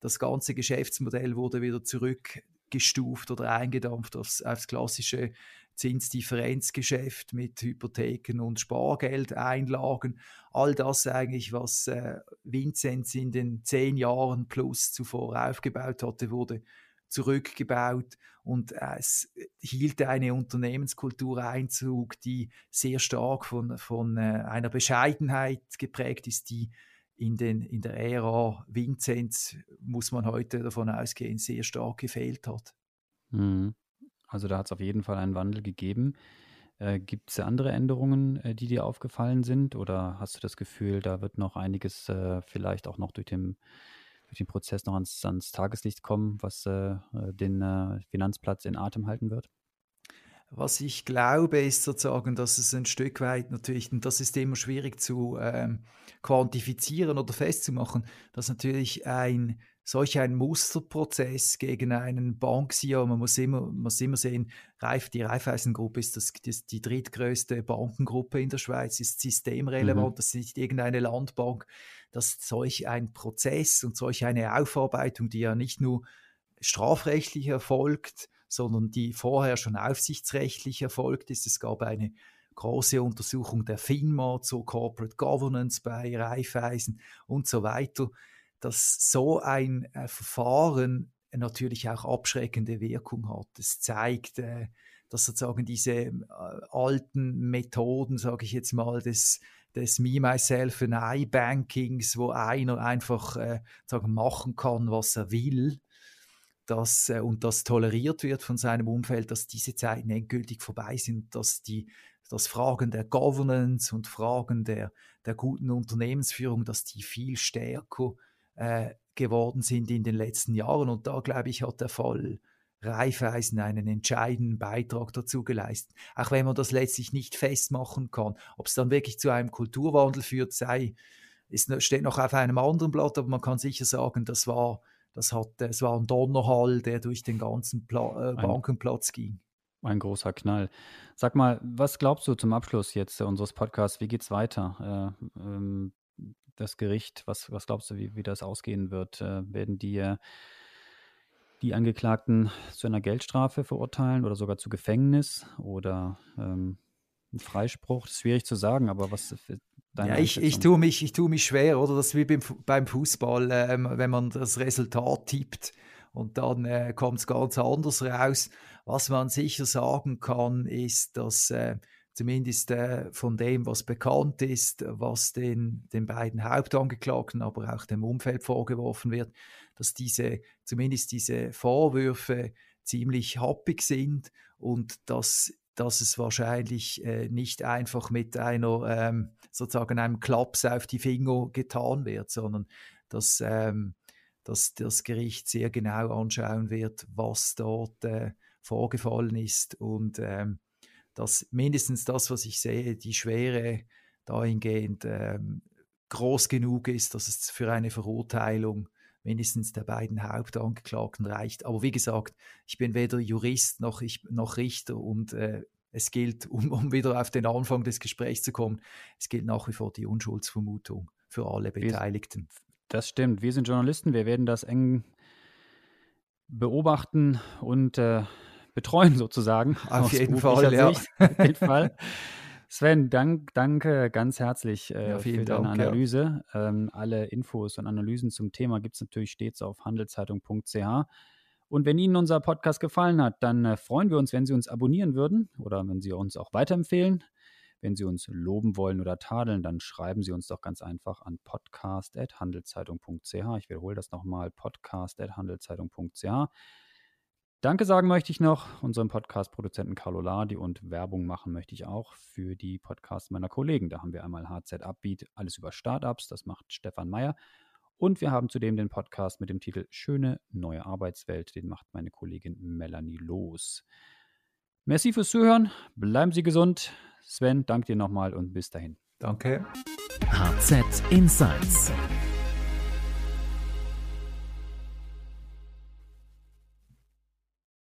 Das 0.00 0.18
ganze 0.18 0.54
Geschäftsmodell 0.54 1.36
wurde 1.36 1.60
wieder 1.60 1.82
zurückgestuft 1.82 3.30
oder 3.30 3.50
eingedampft 3.52 4.16
aufs, 4.16 4.42
aufs 4.42 4.66
klassische 4.66 5.32
Zinsdifferenzgeschäft 5.74 7.32
mit 7.34 7.62
Hypotheken 7.62 8.40
und 8.40 8.58
Spargeldeinlagen. 8.58 10.18
All 10.52 10.74
das 10.74 11.06
eigentlich, 11.06 11.52
was 11.52 11.86
äh, 11.86 12.18
Vinzenz 12.42 13.14
in 13.14 13.30
den 13.30 13.64
zehn 13.64 13.96
Jahren 13.96 14.48
plus 14.48 14.92
zuvor 14.92 15.48
aufgebaut 15.48 16.02
hatte, 16.02 16.30
wurde 16.30 16.62
zurückgebaut 17.08 18.18
und 18.42 18.72
es 18.72 19.30
hielt 19.60 20.00
eine 20.02 20.34
Unternehmenskultur 20.34 21.44
Einzug, 21.44 22.20
die 22.20 22.50
sehr 22.70 22.98
stark 22.98 23.44
von, 23.44 23.76
von 23.78 24.16
äh, 24.16 24.44
einer 24.46 24.68
Bescheidenheit 24.68 25.62
geprägt 25.78 26.26
ist, 26.26 26.50
die 26.50 26.70
in, 27.16 27.36
den, 27.36 27.62
in 27.62 27.80
der 27.80 27.96
Ära 27.96 28.64
Vinzenz, 28.68 29.56
muss 29.80 30.12
man 30.12 30.26
heute 30.26 30.60
davon 30.60 30.88
ausgehen, 30.88 31.38
sehr 31.38 31.64
stark 31.64 31.98
gefehlt 31.98 32.46
hat. 32.46 32.74
Mhm. 33.30 33.74
Also 34.28 34.46
da 34.46 34.58
hat 34.58 34.66
es 34.66 34.72
auf 34.72 34.80
jeden 34.80 35.02
Fall 35.02 35.16
einen 35.16 35.34
Wandel 35.34 35.62
gegeben. 35.62 36.14
Äh, 36.78 37.00
Gibt 37.00 37.30
es 37.30 37.40
andere 37.40 37.72
Änderungen, 37.72 38.36
äh, 38.36 38.54
die 38.54 38.68
dir 38.68 38.84
aufgefallen 38.84 39.42
sind? 39.42 39.74
Oder 39.74 40.18
hast 40.20 40.36
du 40.36 40.40
das 40.40 40.56
Gefühl, 40.56 41.00
da 41.00 41.20
wird 41.20 41.38
noch 41.38 41.56
einiges 41.56 42.10
vielleicht 42.46 42.86
auch 42.86 42.98
noch 42.98 43.10
durch 43.10 43.26
den 43.26 43.56
durch 44.28 44.38
den 44.38 44.46
Prozess 44.46 44.84
noch 44.84 44.94
ans, 44.94 45.24
ans 45.24 45.50
Tageslicht 45.50 46.02
kommen, 46.02 46.38
was 46.40 46.66
äh, 46.66 46.92
äh, 46.92 46.98
den 47.32 47.60
äh, 47.62 48.00
Finanzplatz 48.10 48.64
in 48.64 48.76
Atem 48.76 49.06
halten 49.06 49.30
wird? 49.30 49.48
Was 50.50 50.80
ich 50.80 51.04
glaube, 51.04 51.60
ist 51.60 51.84
sozusagen, 51.84 52.34
dass 52.34 52.56
es 52.56 52.72
ein 52.74 52.86
Stück 52.86 53.20
weit 53.20 53.50
natürlich, 53.50 53.92
und 53.92 54.06
das 54.06 54.20
ist 54.20 54.36
immer 54.36 54.56
schwierig 54.56 54.98
zu 54.98 55.36
ähm, 55.38 55.84
quantifizieren 56.22 57.18
oder 57.18 57.34
festzumachen, 57.34 58.06
dass 58.32 58.48
natürlich 58.48 59.06
ein 59.06 59.60
solch 59.88 60.18
ein 60.18 60.34
Musterprozess 60.34 61.56
gegen 61.58 61.92
einen 61.92 62.38
Banksier, 62.38 63.06
man 63.06 63.18
muss 63.18 63.38
immer, 63.38 63.62
man 63.62 63.84
muss 63.84 64.00
immer 64.02 64.18
sehen, 64.18 64.50
Reif, 64.80 65.08
die 65.08 65.22
Raiffeisengruppe 65.22 65.98
ist 65.98 66.14
das, 66.14 66.30
das, 66.44 66.66
die 66.66 66.82
drittgrößte 66.82 67.62
Bankengruppe 67.62 68.38
in 68.38 68.50
der 68.50 68.58
Schweiz, 68.58 69.00
ist 69.00 69.20
systemrelevant, 69.20 70.10
mhm. 70.10 70.14
das 70.16 70.26
ist 70.26 70.34
nicht 70.34 70.58
irgendeine 70.58 71.00
Landbank, 71.00 71.66
dass 72.10 72.36
solch 72.40 72.88
ein 72.88 73.12
Prozess 73.12 73.84
und 73.84 73.96
solch 73.96 74.24
eine 74.24 74.56
Aufarbeitung, 74.56 75.28
die 75.28 75.40
ja 75.40 75.54
nicht 75.54 75.80
nur 75.80 76.02
strafrechtlich 76.60 77.48
erfolgt, 77.48 78.28
sondern 78.48 78.90
die 78.90 79.12
vorher 79.12 79.56
schon 79.56 79.76
aufsichtsrechtlich 79.76 80.82
erfolgt 80.82 81.30
ist. 81.30 81.46
Es 81.46 81.60
gab 81.60 81.82
eine 81.82 82.12
große 82.54 83.02
Untersuchung 83.02 83.64
der 83.64 83.78
FINMA 83.78 84.40
zur 84.42 84.64
Corporate 84.64 85.16
Governance 85.16 85.80
bei 85.82 86.16
Raiffeisen 86.16 87.00
und 87.26 87.46
so 87.46 87.62
weiter 87.62 88.10
dass 88.60 89.10
so 89.10 89.40
ein 89.40 89.84
äh, 89.94 90.08
Verfahren 90.08 91.12
natürlich 91.32 91.88
auch 91.88 92.04
abschreckende 92.04 92.80
Wirkung 92.80 93.28
hat. 93.28 93.48
Es 93.58 93.80
zeigt, 93.80 94.38
äh, 94.38 94.68
dass 95.10 95.26
sozusagen 95.26 95.64
diese 95.64 95.92
äh, 95.92 96.12
alten 96.70 97.50
Methoden, 97.50 98.18
sage 98.18 98.44
ich 98.44 98.52
jetzt 98.52 98.72
mal, 98.72 99.00
des, 99.00 99.40
des 99.74 99.98
Me, 99.98 100.20
Myself 100.20 100.82
and 100.82 100.94
I 100.94 101.26
Bankings, 101.26 102.16
wo 102.16 102.30
einer 102.30 102.78
einfach 102.78 103.36
äh, 103.36 103.60
sagen, 103.86 104.12
machen 104.12 104.56
kann, 104.56 104.90
was 104.90 105.16
er 105.16 105.30
will, 105.30 105.80
dass, 106.66 107.08
äh, 107.08 107.20
und 107.20 107.44
das 107.44 107.64
toleriert 107.64 108.22
wird 108.22 108.42
von 108.42 108.56
seinem 108.56 108.88
Umfeld, 108.88 109.30
dass 109.30 109.46
diese 109.46 109.74
Zeiten 109.74 110.10
endgültig 110.10 110.62
vorbei 110.62 110.96
sind, 110.96 111.34
dass 111.34 111.62
die 111.62 111.88
dass 112.28 112.46
Fragen 112.46 112.90
der 112.90 113.04
Governance 113.04 113.94
und 113.94 114.06
Fragen 114.06 114.64
der, 114.64 114.92
der 115.24 115.34
guten 115.34 115.70
Unternehmensführung, 115.70 116.64
dass 116.64 116.84
die 116.84 117.02
viel 117.02 117.36
stärker 117.36 118.14
äh, 118.54 118.94
geworden 119.14 119.62
sind 119.62 119.90
in 119.90 120.04
den 120.04 120.14
letzten 120.14 120.54
Jahren. 120.54 120.88
Und 120.88 121.06
da, 121.06 121.20
glaube 121.20 121.48
ich, 121.48 121.62
hat 121.62 121.80
der 121.80 121.88
Fall 121.88 122.38
Raiffeisen 122.82 123.58
einen 123.58 123.86
entscheidenden 123.86 124.58
Beitrag 124.58 125.12
dazu 125.12 125.42
geleistet. 125.42 125.96
Auch 126.14 126.30
wenn 126.30 126.46
man 126.46 126.54
das 126.54 126.70
letztlich 126.70 127.12
nicht 127.12 127.34
festmachen 127.34 128.10
kann. 128.10 128.36
Ob 128.56 128.66
es 128.66 128.74
dann 128.74 128.90
wirklich 128.90 129.18
zu 129.18 129.30
einem 129.30 129.50
Kulturwandel 129.50 130.22
führt, 130.22 130.52
sei, 130.52 130.94
ist, 131.48 131.70
steht 131.82 132.02
noch 132.02 132.18
auf 132.18 132.34
einem 132.34 132.58
anderen 132.58 132.92
Blatt, 132.92 133.18
aber 133.18 133.28
man 133.28 133.40
kann 133.40 133.58
sicher 133.58 133.84
sagen, 133.84 134.24
das 134.24 134.46
war, 134.46 134.80
das 135.14 135.32
hat, 135.32 135.60
es 135.60 135.82
war 135.82 135.98
ein 135.98 136.06
Donnerhall, 136.06 136.82
der 136.82 137.00
durch 137.00 137.22
den 137.22 137.38
ganzen 137.38 137.86
Pla 137.86 138.30
äh, 138.30 138.34
Bankenplatz 138.34 139.12
ging. 139.12 139.40
Ein 139.82 140.00
großer 140.00 140.32
Knall. 140.32 140.70
Sag 141.14 141.34
mal, 141.34 141.60
was 141.62 141.98
glaubst 141.98 142.26
du 142.26 142.34
zum 142.34 142.52
Abschluss 142.52 142.94
jetzt 142.94 143.20
unseres 143.20 143.52
Podcasts? 143.52 144.00
Wie 144.00 144.08
geht 144.08 144.22
es 144.22 144.30
weiter? 144.30 145.14
Äh, 145.38 145.40
ähm, 145.40 145.92
das 146.56 146.76
Gericht, 146.76 147.22
was, 147.26 147.50
was 147.52 147.66
glaubst 147.66 147.90
du, 147.90 147.96
wie, 147.96 148.14
wie 148.16 148.24
das 148.24 148.42
ausgehen 148.42 148.90
wird? 148.90 149.20
Äh, 149.20 149.52
werden 149.52 149.78
die, 149.78 149.98
äh, 149.98 150.16
die 151.62 151.74
Angeklagten 151.74 152.50
zu 152.72 152.86
einer 152.86 153.00
Geldstrafe 153.00 153.64
verurteilen 153.64 154.24
oder 154.24 154.34
sogar 154.34 154.58
zu 154.58 154.68
Gefängnis 154.68 155.46
oder 155.58 156.18
ähm, 156.38 156.78
Freispruch? 157.36 158.06
Das 158.06 158.14
ist 158.14 158.20
schwierig 158.20 158.44
zu 158.44 158.54
sagen, 158.54 158.88
aber 158.88 159.10
was 159.10 159.34
ja, 159.96 160.16
ich, 160.16 160.40
ich 160.40 160.60
tue 160.60 160.78
mich, 160.78 161.02
ich 161.02 161.12
tue 161.12 161.28
mich 161.28 161.44
schwer, 161.44 161.80
oder? 161.80 161.96
Das 161.96 162.08
ist 162.08 162.14
wie 162.14 162.24
beim, 162.24 162.40
beim 162.64 162.86
Fußball, 162.86 163.48
ähm, 163.50 163.88
wenn 163.90 164.10
man 164.10 164.30
das 164.30 164.58
Resultat 164.58 165.26
tippt 165.26 165.72
und 166.12 166.38
dann 166.38 166.64
äh, 166.64 166.92
kommt 166.94 167.18
es 167.18 167.26
ganz 167.26 167.58
anders 167.58 168.02
raus. 168.02 168.50
Was 168.84 169.08
man 169.08 169.28
sicher 169.28 169.66
sagen 169.66 170.20
kann, 170.20 170.66
ist, 170.66 171.16
dass 171.16 171.50
äh, 171.50 171.76
zumindest 172.12 172.70
äh, 172.70 173.12
von 173.12 173.36
dem, 173.36 173.66
was 173.66 173.82
bekannt 173.82 174.42
ist, 174.42 174.84
was 174.86 175.32
den, 175.32 175.88
den 175.92 176.06
beiden 176.06 176.42
Hauptangeklagten, 176.42 177.42
aber 177.42 177.74
auch 177.74 177.84
dem 177.84 178.02
Umfeld 178.02 178.42
vorgeworfen 178.42 179.10
wird, 179.10 179.32
dass 179.78 179.94
diese, 179.94 180.40
zumindest 180.64 181.12
diese 181.12 181.52
Vorwürfe 181.52 182.52
ziemlich 182.82 183.38
happig 183.38 183.82
sind 183.82 184.32
und 184.58 185.08
dass, 185.08 185.52
dass 185.76 186.00
es 186.00 186.18
wahrscheinlich 186.18 187.04
äh, 187.04 187.28
nicht 187.28 187.62
einfach 187.62 188.10
mit 188.10 188.36
einer 188.36 188.84
ähm, 188.88 189.36
sozusagen 189.52 189.98
einem 189.98 190.18
Klaps 190.20 190.64
auf 190.64 190.86
die 190.86 190.98
Finger 190.98 191.48
getan 191.52 192.04
wird, 192.04 192.30
sondern 192.30 192.66
dass, 193.08 193.40
ähm, 193.40 193.94
dass 194.42 194.74
das 194.74 195.04
Gericht 195.04 195.48
sehr 195.48 195.70
genau 195.70 196.20
anschauen 196.20 196.70
wird, 196.70 197.06
was 197.14 197.54
dort 197.54 198.04
äh, 198.04 198.32
vorgefallen 198.60 199.36
ist 199.36 199.76
und 199.76 200.18
ähm, 200.18 200.58
dass 201.14 201.46
mindestens 201.50 202.04
das, 202.04 202.30
was 202.30 202.44
ich 202.44 202.60
sehe, 202.60 202.96
die 202.96 203.14
Schwere 203.14 203.82
dahingehend 204.24 205.04
ähm, 205.04 205.62
groß 206.08 206.48
genug 206.48 206.88
ist, 206.88 207.14
dass 207.14 207.28
es 207.28 207.50
für 207.50 207.72
eine 207.72 207.90
Verurteilung 207.90 208.88
mindestens 209.28 209.72
der 209.72 209.84
beiden 209.84 210.22
Hauptangeklagten 210.22 211.26
reicht. 211.26 211.66
Aber 211.66 211.82
wie 211.82 211.90
gesagt, 211.90 212.34
ich 212.66 212.78
bin 212.78 212.94
weder 212.94 213.18
Jurist 213.18 213.78
noch, 213.78 214.00
ich, 214.00 214.24
noch 214.30 214.56
Richter 214.56 214.96
und 214.96 215.34
äh, 215.34 215.64
es 215.92 216.10
gilt, 216.10 216.46
um, 216.46 216.72
um, 216.72 216.92
wieder 216.92 217.20
auf 217.20 217.30
den 217.30 217.44
Anfang 217.44 217.84
des 217.84 218.00
Gesprächs 218.00 218.42
zu 218.42 218.52
kommen, 218.52 218.80
es 219.18 219.28
gilt 219.28 219.44
nach 219.44 219.68
wie 219.68 219.74
vor 219.74 219.92
die 219.92 220.06
Unschuldsvermutung 220.06 221.10
für 221.28 221.46
alle 221.46 221.70
Beteiligten. 221.70 222.48
Das 222.88 223.06
stimmt. 223.06 223.42
Wir 223.42 223.52
sind 223.52 223.68
Journalisten, 223.68 224.14
wir 224.14 224.24
werden 224.24 224.46
das 224.46 224.62
eng 224.62 225.04
beobachten 226.48 227.38
und 227.60 227.98
äh, 227.98 228.22
betreuen 228.72 229.14
sozusagen. 229.16 229.76
Auf 229.90 230.14
jeden 230.14 230.38
Fall, 230.38 230.72
ja. 230.72 230.94
Sicht. 230.94 231.06
Auf 231.18 231.38
jeden 231.38 231.54
Fall. 231.54 231.94
Sven, 232.70 233.08
dank, 233.08 233.54
danke 233.54 234.10
ganz 234.10 234.38
herzlich 234.40 234.94
äh, 234.94 235.08
ja, 235.10 235.18
für 235.18 235.32
deine 235.32 235.44
Dank, 235.44 235.80
Analyse. 235.80 236.44
Ja. 236.52 236.68
Ähm, 236.68 236.90
alle 236.92 237.24
Infos 237.26 237.78
und 237.78 237.86
Analysen 237.86 238.30
zum 238.30 238.52
Thema 238.52 238.80
gibt 238.80 238.96
es 238.96 239.00
natürlich 239.00 239.30
stets 239.30 239.62
auf 239.62 239.86
handelszeitung.ch. 239.86 241.06
Und 241.70 241.86
wenn 241.86 241.98
Ihnen 241.98 242.16
unser 242.16 242.40
Podcast 242.40 242.80
gefallen 242.80 243.22
hat, 243.22 243.36
dann 243.42 243.64
äh, 243.64 243.78
freuen 243.78 244.10
wir 244.10 244.18
uns, 244.18 244.34
wenn 244.34 244.44
Sie 244.44 244.52
uns 244.52 244.68
abonnieren 244.68 245.14
würden 245.14 245.48
oder 245.58 245.86
wenn 245.88 246.02
Sie 246.02 246.12
uns 246.12 246.36
auch 246.36 246.52
weiterempfehlen. 246.52 247.24
Wenn 247.80 247.96
Sie 247.96 248.04
uns 248.04 248.26
loben 248.28 248.76
wollen 248.76 249.00
oder 249.00 249.18
tadeln, 249.18 249.62
dann 249.62 249.80
schreiben 249.80 250.22
Sie 250.22 250.32
uns 250.32 250.46
doch 250.48 250.60
ganz 250.60 250.82
einfach 250.82 251.22
an 251.22 251.38
podcast.handelszeitung.ch. 251.44 253.34
Ich 253.58 253.70
wiederhole 253.70 253.94
das 253.94 254.10
nochmal, 254.10 254.50
podcast.handelszeitung.ch. 254.50 256.48
Danke 257.60 257.84
sagen 257.84 258.06
möchte 258.06 258.30
ich 258.30 258.38
noch 258.38 258.84
unserem 258.84 259.08
Podcast-Produzenten 259.08 259.96
Carlo 259.96 260.20
Ladi 260.20 260.54
und 260.54 260.88
Werbung 260.88 261.26
machen 261.26 261.52
möchte 261.52 261.74
ich 261.74 261.86
auch 261.86 262.14
für 262.14 262.54
die 262.54 262.78
Podcasts 262.78 263.32
meiner 263.32 263.48
Kollegen. 263.48 263.88
Da 263.88 264.00
haben 264.00 264.12
wir 264.12 264.22
einmal 264.22 264.48
HZ 264.48 264.82
Upbeat, 264.82 265.24
alles 265.34 265.58
über 265.58 265.72
Startups, 265.72 266.28
das 266.28 266.46
macht 266.46 266.72
Stefan 266.72 267.10
Meyer. 267.10 267.34
Und 267.96 268.20
wir 268.20 268.30
haben 268.30 268.48
zudem 268.48 268.76
den 268.76 268.88
Podcast 268.88 269.40
mit 269.40 269.50
dem 269.50 269.58
Titel 269.58 269.86
Schöne 269.90 270.40
neue 270.52 270.86
Arbeitswelt, 270.86 271.56
den 271.56 271.66
macht 271.66 271.86
meine 271.92 272.12
Kollegin 272.12 272.56
Melanie 272.60 273.16
Los. 273.16 273.84
Merci 274.84 275.12
fürs 275.12 275.30
Zuhören, 275.30 275.72
bleiben 275.96 276.30
Sie 276.30 276.44
gesund. 276.44 276.92
Sven, 277.24 277.66
danke 277.66 277.86
dir 277.86 277.96
nochmal 277.96 278.34
und 278.34 278.52
bis 278.52 278.70
dahin. 278.70 278.98
Danke. 279.18 279.66
HZ 280.30 281.02
Insights 281.10 281.90